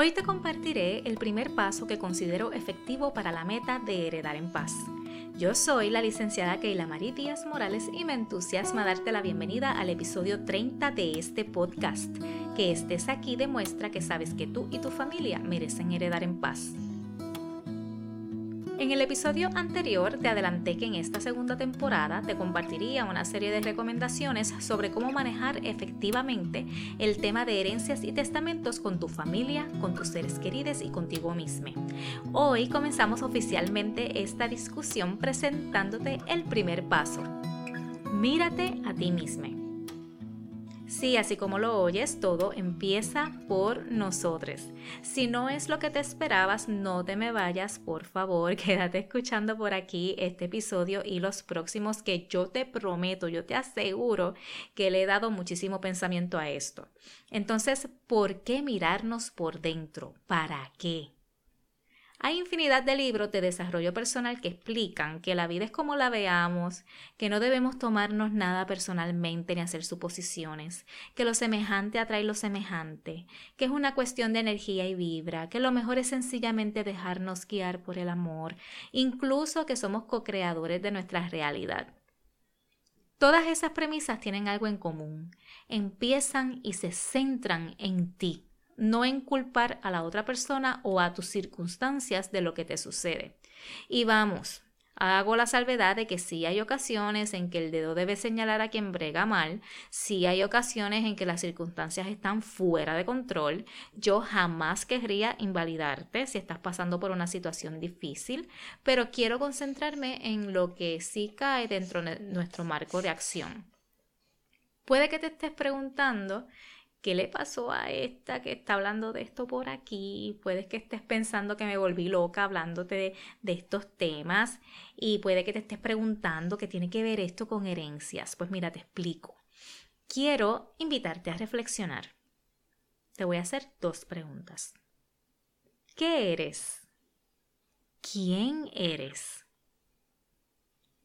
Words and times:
Hoy 0.00 0.12
te 0.12 0.22
compartiré 0.22 1.00
el 1.06 1.16
primer 1.16 1.56
paso 1.56 1.88
que 1.88 1.98
considero 1.98 2.52
efectivo 2.52 3.12
para 3.12 3.32
la 3.32 3.44
meta 3.44 3.80
de 3.80 4.06
heredar 4.06 4.36
en 4.36 4.52
paz. 4.52 4.72
Yo 5.36 5.56
soy 5.56 5.90
la 5.90 6.00
licenciada 6.00 6.60
Keila 6.60 6.86
Marí 6.86 7.10
Díaz 7.10 7.44
Morales 7.46 7.90
y 7.92 8.04
me 8.04 8.12
entusiasma 8.12 8.84
darte 8.84 9.10
la 9.10 9.22
bienvenida 9.22 9.72
al 9.72 9.90
episodio 9.90 10.44
30 10.44 10.92
de 10.92 11.18
este 11.18 11.44
podcast. 11.44 12.16
Que 12.54 12.70
estés 12.70 13.08
aquí 13.08 13.34
demuestra 13.34 13.90
que 13.90 14.00
sabes 14.00 14.34
que 14.34 14.46
tú 14.46 14.68
y 14.70 14.78
tu 14.78 14.92
familia 14.92 15.40
merecen 15.40 15.90
heredar 15.90 16.22
en 16.22 16.40
paz. 16.40 16.74
En 18.78 18.92
el 18.92 19.00
episodio 19.00 19.50
anterior 19.56 20.18
te 20.22 20.28
adelanté 20.28 20.76
que 20.76 20.84
en 20.84 20.94
esta 20.94 21.18
segunda 21.20 21.56
temporada 21.56 22.22
te 22.22 22.36
compartiría 22.36 23.06
una 23.06 23.24
serie 23.24 23.50
de 23.50 23.60
recomendaciones 23.60 24.54
sobre 24.60 24.92
cómo 24.92 25.10
manejar 25.10 25.66
efectivamente 25.66 26.64
el 27.00 27.16
tema 27.16 27.44
de 27.44 27.60
herencias 27.60 28.04
y 28.04 28.12
testamentos 28.12 28.78
con 28.78 29.00
tu 29.00 29.08
familia, 29.08 29.66
con 29.80 29.96
tus 29.96 30.08
seres 30.08 30.38
queridos 30.38 30.80
y 30.80 30.90
contigo 30.90 31.34
mismo. 31.34 31.66
Hoy 32.32 32.68
comenzamos 32.68 33.22
oficialmente 33.22 34.22
esta 34.22 34.46
discusión 34.46 35.18
presentándote 35.18 36.20
el 36.28 36.44
primer 36.44 36.84
paso. 36.84 37.24
Mírate 38.12 38.80
a 38.86 38.94
ti 38.94 39.10
mismo. 39.10 39.57
Sí, 40.88 41.18
así 41.18 41.36
como 41.36 41.58
lo 41.58 41.82
oyes, 41.82 42.18
todo 42.18 42.54
empieza 42.54 43.30
por 43.46 43.92
nosotros. 43.92 44.70
Si 45.02 45.26
no 45.26 45.50
es 45.50 45.68
lo 45.68 45.78
que 45.78 45.90
te 45.90 46.00
esperabas, 46.00 46.66
no 46.66 47.04
te 47.04 47.14
me 47.14 47.30
vayas, 47.30 47.78
por 47.78 48.06
favor, 48.06 48.56
quédate 48.56 49.00
escuchando 49.00 49.58
por 49.58 49.74
aquí 49.74 50.14
este 50.18 50.46
episodio 50.46 51.02
y 51.04 51.20
los 51.20 51.42
próximos 51.42 52.02
que 52.02 52.26
yo 52.28 52.48
te 52.48 52.64
prometo, 52.64 53.28
yo 53.28 53.44
te 53.44 53.54
aseguro 53.54 54.32
que 54.74 54.90
le 54.90 55.02
he 55.02 55.06
dado 55.06 55.30
muchísimo 55.30 55.82
pensamiento 55.82 56.38
a 56.38 56.48
esto. 56.48 56.88
Entonces, 57.30 57.88
¿por 58.06 58.40
qué 58.40 58.62
mirarnos 58.62 59.30
por 59.30 59.60
dentro? 59.60 60.14
¿Para 60.26 60.72
qué? 60.78 61.17
Hay 62.20 62.36
infinidad 62.36 62.82
de 62.82 62.96
libros 62.96 63.30
de 63.30 63.40
desarrollo 63.40 63.94
personal 63.94 64.40
que 64.40 64.48
explican 64.48 65.20
que 65.20 65.36
la 65.36 65.46
vida 65.46 65.64
es 65.64 65.70
como 65.70 65.94
la 65.94 66.10
veamos, 66.10 66.84
que 67.16 67.28
no 67.28 67.38
debemos 67.38 67.78
tomarnos 67.78 68.32
nada 68.32 68.66
personalmente 68.66 69.54
ni 69.54 69.60
hacer 69.60 69.84
suposiciones, 69.84 70.84
que 71.14 71.24
lo 71.24 71.32
semejante 71.32 72.00
atrae 72.00 72.24
lo 72.24 72.34
semejante, 72.34 73.26
que 73.56 73.66
es 73.66 73.70
una 73.70 73.94
cuestión 73.94 74.32
de 74.32 74.40
energía 74.40 74.88
y 74.88 74.96
vibra, 74.96 75.48
que 75.48 75.60
lo 75.60 75.70
mejor 75.70 75.98
es 75.98 76.08
sencillamente 76.08 76.82
dejarnos 76.82 77.46
guiar 77.46 77.82
por 77.82 77.98
el 77.98 78.08
amor, 78.08 78.56
incluso 78.90 79.64
que 79.64 79.76
somos 79.76 80.04
co-creadores 80.04 80.82
de 80.82 80.90
nuestra 80.90 81.28
realidad. 81.28 81.86
Todas 83.18 83.46
esas 83.46 83.70
premisas 83.70 84.18
tienen 84.18 84.48
algo 84.48 84.66
en 84.66 84.76
común, 84.76 85.36
empiezan 85.68 86.58
y 86.64 86.72
se 86.72 86.90
centran 86.90 87.76
en 87.78 88.12
ti 88.14 88.47
no 88.78 89.04
en 89.04 89.20
culpar 89.20 89.78
a 89.82 89.90
la 89.90 90.02
otra 90.02 90.24
persona 90.24 90.80
o 90.84 91.00
a 91.00 91.12
tus 91.12 91.26
circunstancias 91.26 92.32
de 92.32 92.40
lo 92.40 92.54
que 92.54 92.64
te 92.64 92.78
sucede. 92.78 93.36
Y 93.88 94.04
vamos, 94.04 94.62
hago 94.94 95.36
la 95.36 95.46
salvedad 95.46 95.96
de 95.96 96.06
que 96.06 96.18
sí 96.18 96.46
hay 96.46 96.60
ocasiones 96.60 97.34
en 97.34 97.50
que 97.50 97.58
el 97.58 97.70
dedo 97.70 97.94
debe 97.94 98.16
señalar 98.16 98.60
a 98.60 98.68
quien 98.68 98.92
brega 98.92 99.26
mal, 99.26 99.60
sí 99.90 100.26
hay 100.26 100.42
ocasiones 100.42 101.04
en 101.04 101.16
que 101.16 101.26
las 101.26 101.40
circunstancias 101.40 102.06
están 102.06 102.42
fuera 102.42 102.94
de 102.94 103.04
control. 103.04 103.64
Yo 103.94 104.20
jamás 104.20 104.86
querría 104.86 105.36
invalidarte 105.38 106.26
si 106.26 106.38
estás 106.38 106.58
pasando 106.58 106.98
por 107.00 107.10
una 107.10 107.26
situación 107.26 107.80
difícil, 107.80 108.48
pero 108.82 109.10
quiero 109.10 109.38
concentrarme 109.38 110.18
en 110.22 110.52
lo 110.52 110.74
que 110.74 111.00
sí 111.00 111.34
cae 111.36 111.68
dentro 111.68 112.02
de 112.02 112.18
nuestro 112.20 112.64
marco 112.64 113.02
de 113.02 113.08
acción. 113.08 113.66
Puede 114.84 115.08
que 115.08 115.18
te 115.18 115.26
estés 115.26 115.52
preguntando 115.52 116.46
¿qué 117.00 117.14
le 117.14 117.28
pasó 117.28 117.70
a 117.70 117.90
esta 117.90 118.42
que 118.42 118.52
está 118.52 118.74
hablando 118.74 119.12
de 119.12 119.22
esto 119.22 119.46
por 119.46 119.68
aquí? 119.68 120.38
Puedes 120.42 120.66
que 120.66 120.76
estés 120.76 121.02
pensando 121.02 121.56
que 121.56 121.64
me 121.64 121.76
volví 121.76 122.08
loca 122.08 122.44
hablándote 122.44 123.14
de, 123.40 123.52
estos 123.52 123.88
temas 123.96 124.60
y 124.96 125.18
puede 125.18 125.44
que 125.44 125.52
te 125.52 125.60
estés 125.60 125.78
preguntando 125.78 126.58
qué 126.58 126.68
tiene 126.68 126.90
que 126.90 127.02
ver 127.02 127.20
esto 127.20 127.46
con 127.48 127.66
herencias. 127.66 128.36
Pues 128.36 128.50
mira, 128.50 128.70
te 128.70 128.80
explico. 128.80 129.36
Quiero 130.06 130.74
invitarte 130.78 131.30
a 131.30 131.36
reflexionar. 131.36 132.14
Te 133.14 133.24
voy 133.24 133.36
a 133.36 133.42
hacer 133.42 133.68
dos 133.80 134.04
preguntas. 134.04 134.74
¿Qué 135.94 136.32
eres? 136.32 136.88
¿Quién 138.00 138.70
eres? 138.72 139.47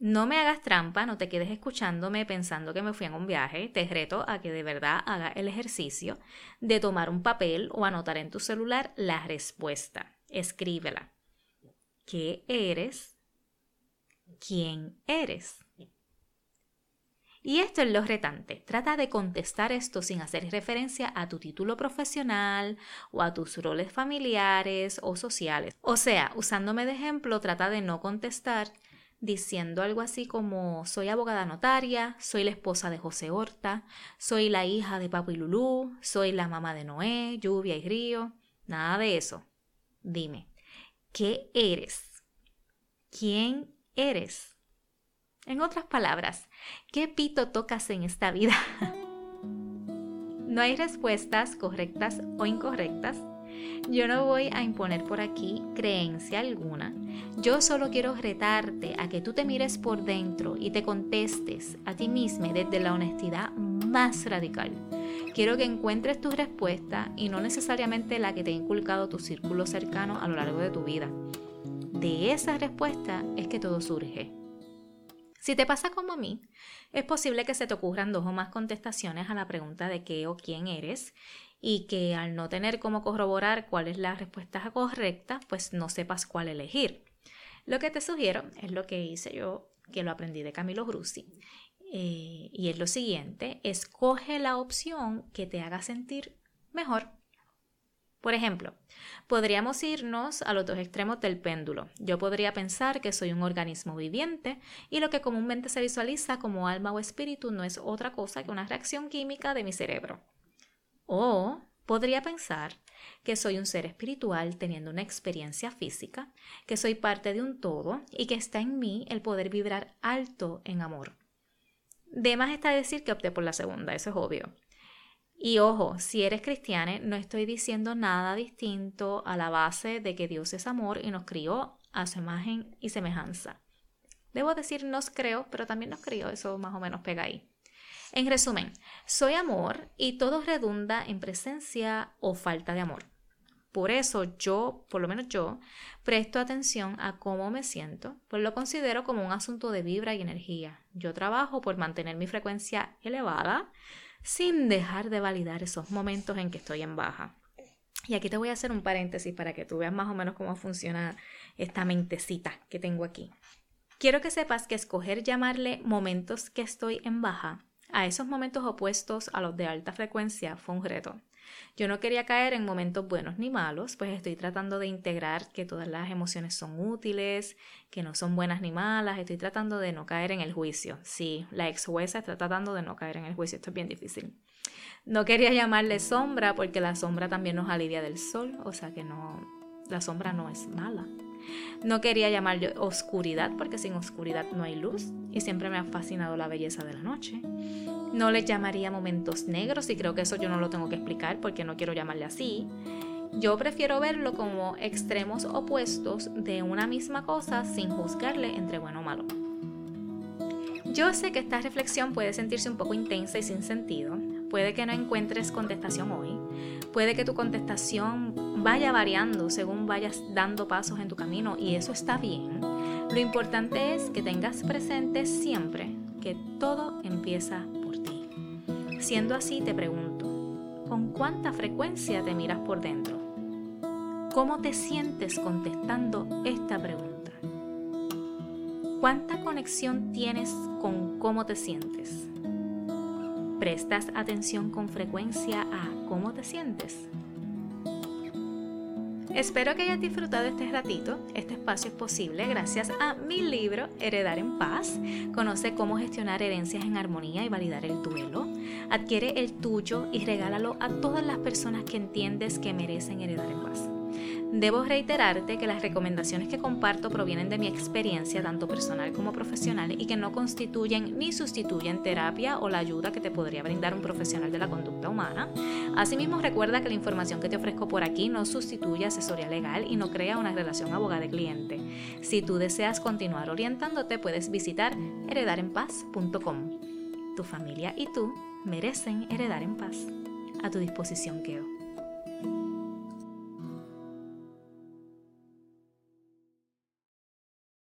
No 0.04 0.28
me 0.28 0.38
hagas 0.38 0.62
trampa, 0.62 1.06
no 1.06 1.18
te 1.18 1.30
quedes 1.30 1.50
escuchándome 1.50 2.26
pensando 2.26 2.74
que 2.74 2.82
me 2.82 2.92
fui 2.92 3.08
en 3.08 3.14
un 3.14 3.26
viaje. 3.26 3.70
Te 3.70 3.86
reto 3.86 4.26
a 4.28 4.42
que 4.42 4.52
de 4.52 4.62
verdad 4.62 5.00
haga 5.06 5.30
el 5.30 5.48
ejercicio 5.48 6.20
de 6.60 6.82
tomar 6.82 7.10
un 7.10 7.24
papel 7.24 7.70
o 7.72 7.86
anotar 7.86 8.18
en 8.18 8.30
tu 8.30 8.42
celular 8.42 8.92
la 8.98 9.26
respuesta. 9.26 10.18
Escríbela. 10.28 11.14
¿Qué 12.04 12.44
eres? 12.50 13.18
¿Quién 14.46 15.02
eres? 15.08 15.60
Y 17.42 17.60
esto 17.60 17.82
es 17.82 17.90
lo 17.90 18.02
retante. 18.02 18.62
Trata 18.68 18.98
de 18.98 19.08
contestar 19.08 19.72
esto 19.72 20.02
sin 20.02 20.22
hacer 20.22 20.52
referencia 20.52 21.14
a 21.16 21.30
tu 21.30 21.40
título 21.40 21.78
profesional 21.78 22.78
o 23.12 23.22
a 23.22 23.34
tus 23.34 23.56
roles 23.56 23.94
familiares 23.94 25.00
o 25.02 25.16
sociales. 25.16 25.74
O 25.80 25.96
sea, 25.96 26.34
usándome 26.36 26.86
de 26.86 26.92
ejemplo, 26.92 27.40
trata 27.40 27.70
de 27.70 27.80
no 27.80 28.02
contestar 28.02 28.74
diciendo 29.24 29.84
algo 29.84 30.02
así 30.02 30.28
como 30.28 30.86
soy 30.86 31.08
abogada 31.08 31.46
notaria, 31.46 32.18
soy 32.20 32.44
la 32.44 32.52
esposa 32.52 32.90
de 32.90 32.98
José 32.98 33.32
Horta, 33.32 33.86
soy 34.18 34.50
la 34.50 34.66
hija 34.66 35.00
de 35.00 35.08
Papo 35.08 35.32
y 35.32 35.38
Lulú, 35.38 35.96
soy 36.02 36.34
la 36.34 36.50
mamá 36.50 36.74
de 36.74 36.84
Noé, 36.84 37.38
lluvia 37.40 37.78
y 37.78 37.88
río, 37.88 38.34
nada 38.68 38.98
de 38.98 39.16
eso. 39.16 39.46
Dime, 40.02 40.50
¿qué 41.14 41.50
eres? 41.54 42.22
¿Quién 43.18 43.74
eres? 43.96 44.58
En 45.46 45.62
otras 45.62 45.86
palabras, 45.86 46.50
¿qué 46.92 47.08
pito 47.08 47.48
tocas 47.48 47.90
en 47.92 48.04
esta 48.04 48.30
vida? 48.32 48.56
no 49.42 50.62
hay 50.62 50.76
respuestas 50.76 51.56
correctas 51.56 52.20
o 52.38 52.46
incorrectas 52.46 53.16
yo 53.90 54.08
no 54.08 54.26
voy 54.26 54.50
a 54.54 54.64
imponer 54.64 55.04
por 55.04 55.20
aquí 55.20 55.62
creencia 55.76 56.40
alguna. 56.40 56.94
Yo 57.38 57.62
solo 57.62 57.90
quiero 57.90 58.16
retarte 58.16 58.96
a 58.98 59.10
que 59.10 59.22
tú 59.22 59.34
te 59.34 59.46
mires 59.46 59.78
por 59.78 60.04
dentro 60.04 60.56
y 60.58 60.72
te 60.72 60.84
contestes 60.84 61.78
a 61.86 61.96
ti 61.96 62.08
mismo 62.08 62.52
desde 62.54 62.80
la 62.80 62.94
honestidad 62.94 63.52
más 63.52 64.26
radical. 64.26 64.72
Quiero 65.34 65.58
que 65.58 65.64
encuentres 65.64 66.22
tu 66.22 66.32
respuesta 66.32 67.12
y 67.16 67.30
no 67.30 67.42
necesariamente 67.42 68.20
la 68.20 68.34
que 68.34 68.44
te 68.44 68.52
ha 68.52 68.54
inculcado 68.54 69.10
tu 69.10 69.20
círculo 69.20 69.66
cercano 69.66 70.20
a 70.20 70.28
lo 70.28 70.36
largo 70.36 70.60
de 70.60 70.70
tu 70.70 70.84
vida. 70.84 71.10
De 71.92 72.32
esa 72.32 72.58
respuesta 72.58 73.24
es 73.36 73.48
que 73.48 73.60
todo 73.60 73.82
surge. 73.82 74.32
Si 75.40 75.58
te 75.58 75.66
pasa 75.66 75.90
como 75.90 76.14
a 76.14 76.18
mí, 76.18 76.42
es 76.94 77.04
posible 77.04 77.44
que 77.44 77.54
se 77.54 77.68
te 77.68 77.74
ocurran 77.74 78.14
dos 78.14 78.26
o 78.26 78.32
más 78.32 78.48
contestaciones 78.48 79.30
a 79.30 79.34
la 79.34 79.46
pregunta 79.46 79.90
de 79.90 80.04
qué 80.06 80.26
o 80.26 80.38
quién 80.38 80.68
eres 80.68 81.14
y 81.66 81.88
que 81.88 82.14
al 82.14 82.36
no 82.36 82.50
tener 82.50 82.78
cómo 82.78 83.02
corroborar 83.02 83.68
cuál 83.70 83.88
es 83.88 83.98
la 83.98 84.16
respuesta 84.16 84.70
correcta, 84.72 85.40
pues 85.48 85.72
no 85.72 85.88
sepas 85.88 86.26
cuál 86.26 86.50
elegir. 86.50 87.06
Lo 87.66 87.80
que 87.80 87.90
te 87.90 88.02
sugiero 88.02 88.44
es 88.62 88.70
lo 88.72 88.86
que 88.86 89.02
hice 89.02 89.34
yo, 89.34 89.72
que 89.94 90.04
lo 90.04 90.12
aprendí 90.12 90.44
de 90.44 90.52
Camilo 90.52 90.86
Grussi, 90.86 91.40
eh, 91.94 92.50
y 92.52 92.68
es 92.68 92.78
lo 92.78 92.86
siguiente, 92.86 93.62
escoge 93.64 94.40
la 94.40 94.58
opción 94.58 95.24
que 95.32 95.48
te 95.48 95.62
haga 95.62 95.82
sentir 95.82 96.38
mejor. 96.74 97.08
Por 98.20 98.34
ejemplo, 98.34 98.74
podríamos 99.28 99.82
irnos 99.84 100.42
a 100.42 100.54
los 100.54 100.66
dos 100.66 100.78
extremos 100.78 101.22
del 101.22 101.40
péndulo. 101.40 101.88
Yo 101.98 102.18
podría 102.18 102.52
pensar 102.52 103.00
que 103.00 103.14
soy 103.14 103.32
un 103.32 103.42
organismo 103.42 103.96
viviente 103.96 104.60
y 104.90 105.00
lo 105.00 105.10
que 105.10 105.22
comúnmente 105.22 105.70
se 105.70 105.80
visualiza 105.80 106.40
como 106.40 106.68
alma 106.68 106.92
o 106.92 107.00
espíritu 107.00 107.52
no 107.52 107.64
es 107.64 107.78
otra 107.78 108.12
cosa 108.12 108.44
que 108.44 108.52
una 108.52 108.68
reacción 108.68 109.08
química 109.08 109.54
de 109.54 109.64
mi 109.64 109.72
cerebro. 109.72 110.20
O 111.06 111.62
podría 111.86 112.22
pensar 112.22 112.74
que 113.24 113.36
soy 113.36 113.58
un 113.58 113.66
ser 113.66 113.86
espiritual 113.86 114.58
teniendo 114.58 114.92
una 114.92 115.02
experiencia 115.02 115.72
física, 115.72 116.32
que 116.66 116.78
soy 116.78 116.96
parte 116.96 117.34
de 117.34 117.42
un 117.42 117.60
todo 117.60 118.02
y 118.12 118.28
que 118.28 118.36
está 118.36 118.60
en 118.60 118.80
mí 118.80 119.06
el 119.10 119.22
poder 119.22 119.50
vibrar 119.50 119.96
alto 120.02 120.62
en 120.66 120.82
amor. 120.82 121.18
De 122.06 122.38
más 122.38 122.52
está 122.52 122.70
decir 122.70 123.04
que 123.04 123.12
opté 123.12 123.32
por 123.32 123.44
la 123.44 123.54
segunda, 123.54 123.96
eso 123.96 124.12
es 124.12 124.16
obvio. 124.16 124.54
Y 125.36 125.60
ojo, 125.60 126.00
si 126.00 126.24
eres 126.24 126.42
cristiana, 126.42 127.00
no 127.00 127.16
estoy 127.16 127.46
diciendo 127.46 127.96
nada 127.96 128.36
distinto 128.36 129.24
a 129.26 129.36
la 129.36 129.50
base 129.50 130.00
de 130.00 130.16
que 130.16 130.28
Dios 130.28 130.54
es 130.54 130.68
amor 130.68 131.00
y 131.04 131.12
nos 131.12 131.26
crió 131.26 131.80
a 131.92 132.08
su 132.08 132.20
imagen 132.20 132.78
y 132.80 132.90
semejanza. 132.90 133.62
Debo 134.34 134.56
decir 134.56 134.86
nos 134.86 135.10
creo, 135.10 135.48
pero 135.52 135.68
también 135.68 135.92
nos 135.92 136.02
crió, 136.02 136.30
eso 136.30 136.58
más 136.58 136.74
o 136.74 136.80
menos 136.80 137.02
pega 137.02 137.24
ahí. 137.24 137.50
En 138.16 138.28
resumen, 138.28 138.72
soy 139.08 139.34
amor 139.34 139.90
y 139.98 140.20
todo 140.20 140.42
redunda 140.42 141.04
en 141.04 141.20
presencia 141.20 142.14
o 142.20 142.36
falta 142.36 142.76
de 142.76 142.82
amor. 142.82 143.06
Por 143.72 143.90
eso 143.90 144.38
yo, 144.38 144.86
por 144.92 145.02
lo 145.02 145.08
menos 145.08 145.30
yo, 145.30 145.60
presto 146.04 146.40
atención 146.40 146.96
a 147.00 147.18
cómo 147.18 147.50
me 147.50 147.64
siento, 147.64 148.16
pues 148.28 148.44
lo 148.44 148.54
considero 148.54 149.04
como 149.04 149.26
un 149.26 149.32
asunto 149.32 149.72
de 149.72 149.82
vibra 149.82 150.14
y 150.14 150.22
energía. 150.22 150.80
Yo 150.94 151.16
trabajo 151.16 151.62
por 151.62 151.78
mantener 151.78 152.16
mi 152.16 152.28
frecuencia 152.28 152.96
elevada 153.02 153.72
sin 154.22 154.70
dejar 154.70 155.10
de 155.10 155.20
validar 155.20 155.64
esos 155.64 155.90
momentos 155.90 156.38
en 156.38 156.52
que 156.52 156.60
estoy 156.60 156.84
en 156.84 156.96
baja. 156.96 157.36
Y 158.08 158.14
aquí 158.14 158.30
te 158.30 158.38
voy 158.38 158.50
a 158.50 158.54
hacer 158.54 158.72
un 158.72 158.84
paréntesis 158.84 159.34
para 159.34 159.54
que 159.54 159.66
tú 159.66 159.80
veas 159.80 159.92
más 159.92 160.08
o 160.08 160.14
menos 160.14 160.36
cómo 160.36 160.56
funciona 160.56 161.18
esta 161.58 161.84
mentecita 161.84 162.60
que 162.70 162.78
tengo 162.78 163.06
aquí. 163.06 163.32
Quiero 163.98 164.22
que 164.22 164.30
sepas 164.30 164.68
que 164.68 164.76
escoger 164.76 165.24
llamarle 165.24 165.82
momentos 165.84 166.52
que 166.52 166.62
estoy 166.62 167.02
en 167.04 167.24
baja 167.24 167.66
a 167.94 168.06
esos 168.06 168.28
momentos 168.28 168.66
opuestos 168.66 169.30
a 169.34 169.40
los 169.40 169.56
de 169.56 169.68
alta 169.68 169.94
frecuencia 169.94 170.58
fue 170.58 170.76
un 170.76 170.84
reto. 170.84 171.16
Yo 171.78 171.88
no 171.88 172.00
quería 172.00 172.26
caer 172.26 172.54
en 172.54 172.66
momentos 172.66 173.08
buenos 173.08 173.40
ni 173.40 173.50
malos, 173.50 173.96
pues 173.96 174.12
estoy 174.12 174.36
tratando 174.36 174.80
de 174.80 174.88
integrar 174.88 175.48
que 175.52 175.66
todas 175.66 175.88
las 175.88 176.12
emociones 176.12 176.54
son 176.54 176.80
útiles, 176.80 177.58
que 177.90 178.04
no 178.04 178.14
son 178.16 178.36
buenas 178.36 178.62
ni 178.62 178.72
malas, 178.72 179.18
estoy 179.18 179.38
tratando 179.38 179.80
de 179.80 179.92
no 179.92 180.06
caer 180.06 180.32
en 180.32 180.42
el 180.42 180.54
juicio. 180.54 180.98
Sí, 181.04 181.48
la 181.52 181.70
ex 181.70 181.86
jueza 181.86 182.20
está 182.20 182.38
tratando 182.38 182.74
de 182.74 182.82
no 182.82 182.96
caer 182.96 183.18
en 183.18 183.26
el 183.26 183.34
juicio, 183.34 183.56
esto 183.56 183.70
es 183.70 183.74
bien 183.74 183.90
difícil. 183.90 184.34
No 185.06 185.26
quería 185.26 185.52
llamarle 185.52 186.00
sombra 186.00 186.56
porque 186.56 186.80
la 186.80 186.96
sombra 186.96 187.28
también 187.28 187.56
nos 187.56 187.70
alivia 187.70 188.02
del 188.02 188.18
sol, 188.18 188.58
o 188.64 188.72
sea 188.72 188.94
que 188.94 189.04
no, 189.04 189.46
la 189.90 190.02
sombra 190.02 190.34
no 190.34 190.50
es 190.50 190.68
mala. 190.68 191.06
No 191.84 192.02
quería 192.02 192.30
llamarle 192.30 192.74
oscuridad 192.78 193.52
porque 193.58 193.78
sin 193.78 193.94
oscuridad 193.94 194.46
no 194.56 194.64
hay 194.64 194.76
luz 194.76 195.12
y 195.32 195.42
siempre 195.42 195.70
me 195.70 195.78
ha 195.78 195.84
fascinado 195.84 196.38
la 196.38 196.48
belleza 196.48 196.84
de 196.84 196.94
la 196.94 197.02
noche. 197.02 197.42
No 198.14 198.32
le 198.32 198.46
llamaría 198.46 198.92
momentos 198.92 199.48
negros 199.48 199.90
y 199.90 199.96
creo 199.96 200.14
que 200.16 200.22
eso 200.22 200.36
yo 200.36 200.50
no 200.50 200.60
lo 200.60 200.70
tengo 200.70 200.90
que 200.90 200.96
explicar 200.96 201.40
porque 201.40 201.64
no 201.64 201.78
quiero 201.78 201.94
llamarle 201.94 202.26
así. 202.26 202.68
Yo 203.34 203.58
prefiero 203.58 204.00
verlo 204.00 204.34
como 204.34 204.76
extremos 204.80 205.46
opuestos 205.46 206.30
de 206.36 206.62
una 206.62 206.86
misma 206.86 207.26
cosa 207.26 207.66
sin 207.66 207.90
juzgarle 207.90 208.56
entre 208.56 208.78
bueno 208.78 209.00
o 209.00 209.04
malo. 209.04 209.26
Yo 210.86 211.14
sé 211.14 211.32
que 211.32 211.40
esta 211.40 211.60
reflexión 211.60 212.14
puede 212.14 212.34
sentirse 212.34 212.70
un 212.70 212.78
poco 212.78 212.94
intensa 212.94 213.40
y 213.40 213.44
sin 213.44 213.64
sentido, 213.64 214.16
Puede 214.54 214.76
que 214.76 214.86
no 214.86 214.94
encuentres 214.94 215.52
contestación 215.52 216.12
hoy. 216.12 216.38
Puede 216.92 217.16
que 217.16 217.26
tu 217.26 217.34
contestación 217.34 218.36
vaya 218.64 218.94
variando 218.94 219.50
según 219.50 219.86
vayas 219.86 220.24
dando 220.34 220.68
pasos 220.68 221.00
en 221.00 221.10
tu 221.10 221.16
camino 221.16 221.58
y 221.60 221.76
eso 221.76 221.92
está 221.92 222.18
bien. 222.18 222.62
Lo 222.62 223.20
importante 223.20 223.94
es 223.94 224.10
que 224.10 224.24
tengas 224.24 224.64
presente 224.64 225.26
siempre 225.26 225.94
que 226.22 226.38
todo 226.60 227.02
empieza 227.04 227.66
por 227.84 227.98
ti. 227.98 228.30
Siendo 229.00 229.36
así, 229.36 229.62
te 229.62 229.74
pregunto, 229.74 230.26
¿con 230.88 231.10
cuánta 231.10 231.52
frecuencia 231.52 232.24
te 232.24 232.34
miras 232.34 232.60
por 232.60 232.80
dentro? 232.80 233.20
¿Cómo 234.34 234.60
te 234.60 234.74
sientes 234.74 235.38
contestando 235.38 236.26
esta 236.46 236.82
pregunta? 236.82 237.32
¿Cuánta 239.02 239.42
conexión 239.44 240.14
tienes 240.14 240.50
con 240.82 241.20
cómo 241.20 241.46
te 241.46 241.58
sientes? 241.58 242.30
¿Prestas 243.60 244.08
atención 244.16 244.72
con 244.72 244.88
frecuencia 244.88 245.64
a 245.64 246.08
cómo 246.08 246.32
te 246.34 246.44
sientes? 246.44 247.10
Espero 249.36 249.76
que 249.76 249.82
hayas 249.82 250.00
disfrutado 250.00 250.46
este 250.46 250.72
ratito. 250.72 251.18
Este 251.34 251.56
espacio 251.56 251.90
es 251.90 251.96
posible 251.96 252.46
gracias 252.46 252.92
a 253.00 253.16
mi 253.16 253.42
libro 253.42 253.90
Heredar 254.00 254.38
en 254.38 254.60
Paz. 254.60 255.00
Conoce 255.34 255.74
cómo 255.74 255.98
gestionar 255.98 256.44
herencias 256.44 256.86
en 256.86 256.98
armonía 256.98 257.44
y 257.44 257.50
validar 257.50 257.84
el 257.84 258.04
duelo. 258.04 258.48
Adquiere 258.92 259.40
el 259.40 259.54
tuyo 259.54 260.08
y 260.12 260.24
regálalo 260.24 260.78
a 260.80 260.90
todas 260.90 261.26
las 261.26 261.40
personas 261.40 261.84
que 261.84 261.98
entiendes 261.98 262.60
que 262.60 262.74
merecen 262.74 263.22
heredar 263.22 263.50
en 263.50 263.64
paz. 263.64 263.90
Debo 264.52 264.84
reiterarte 264.84 265.58
que 265.58 265.66
las 265.66 265.82
recomendaciones 265.82 266.48
que 266.48 266.60
comparto 266.60 267.10
provienen 267.10 267.50
de 267.50 267.58
mi 267.58 267.68
experiencia 267.68 268.44
tanto 268.44 268.68
personal 268.68 269.12
como 269.12 269.32
profesional 269.32 270.00
y 270.00 270.06
que 270.06 270.16
no 270.16 270.32
constituyen 270.32 271.18
ni 271.18 271.32
sustituyen 271.32 272.04
terapia 272.04 272.60
o 272.60 272.70
la 272.70 272.78
ayuda 272.78 273.12
que 273.12 273.20
te 273.20 273.32
podría 273.32 273.64
brindar 273.64 273.94
un 273.94 274.02
profesional 274.02 274.52
de 274.52 274.60
la 274.60 274.70
conducta 274.70 275.10
humana. 275.10 275.50
Asimismo, 275.96 276.40
recuerda 276.40 276.82
que 276.82 276.90
la 276.90 276.96
información 276.96 277.40
que 277.40 277.50
te 277.50 277.56
ofrezco 277.56 277.88
por 277.88 278.04
aquí 278.04 278.30
no 278.30 278.46
sustituye 278.46 279.06
asesoría 279.06 279.48
legal 279.48 279.86
y 279.90 279.96
no 279.96 280.12
crea 280.12 280.38
una 280.38 280.54
relación 280.54 280.94
abogado-cliente. 280.94 281.80
Si 282.22 282.42
tú 282.42 282.58
deseas 282.58 283.00
continuar 283.00 283.50
orientándote, 283.50 284.20
puedes 284.20 284.52
visitar 284.52 284.96
heredarenpaz.com. 285.30 286.80
Tu 287.36 287.44
familia 287.44 287.94
y 287.98 288.08
tú 288.14 288.34
merecen 288.66 289.28
heredar 289.32 289.64
en 289.64 289.76
paz. 289.76 290.06
A 290.62 290.70
tu 290.70 290.80
disposición 290.80 291.44
quedo. 291.44 291.73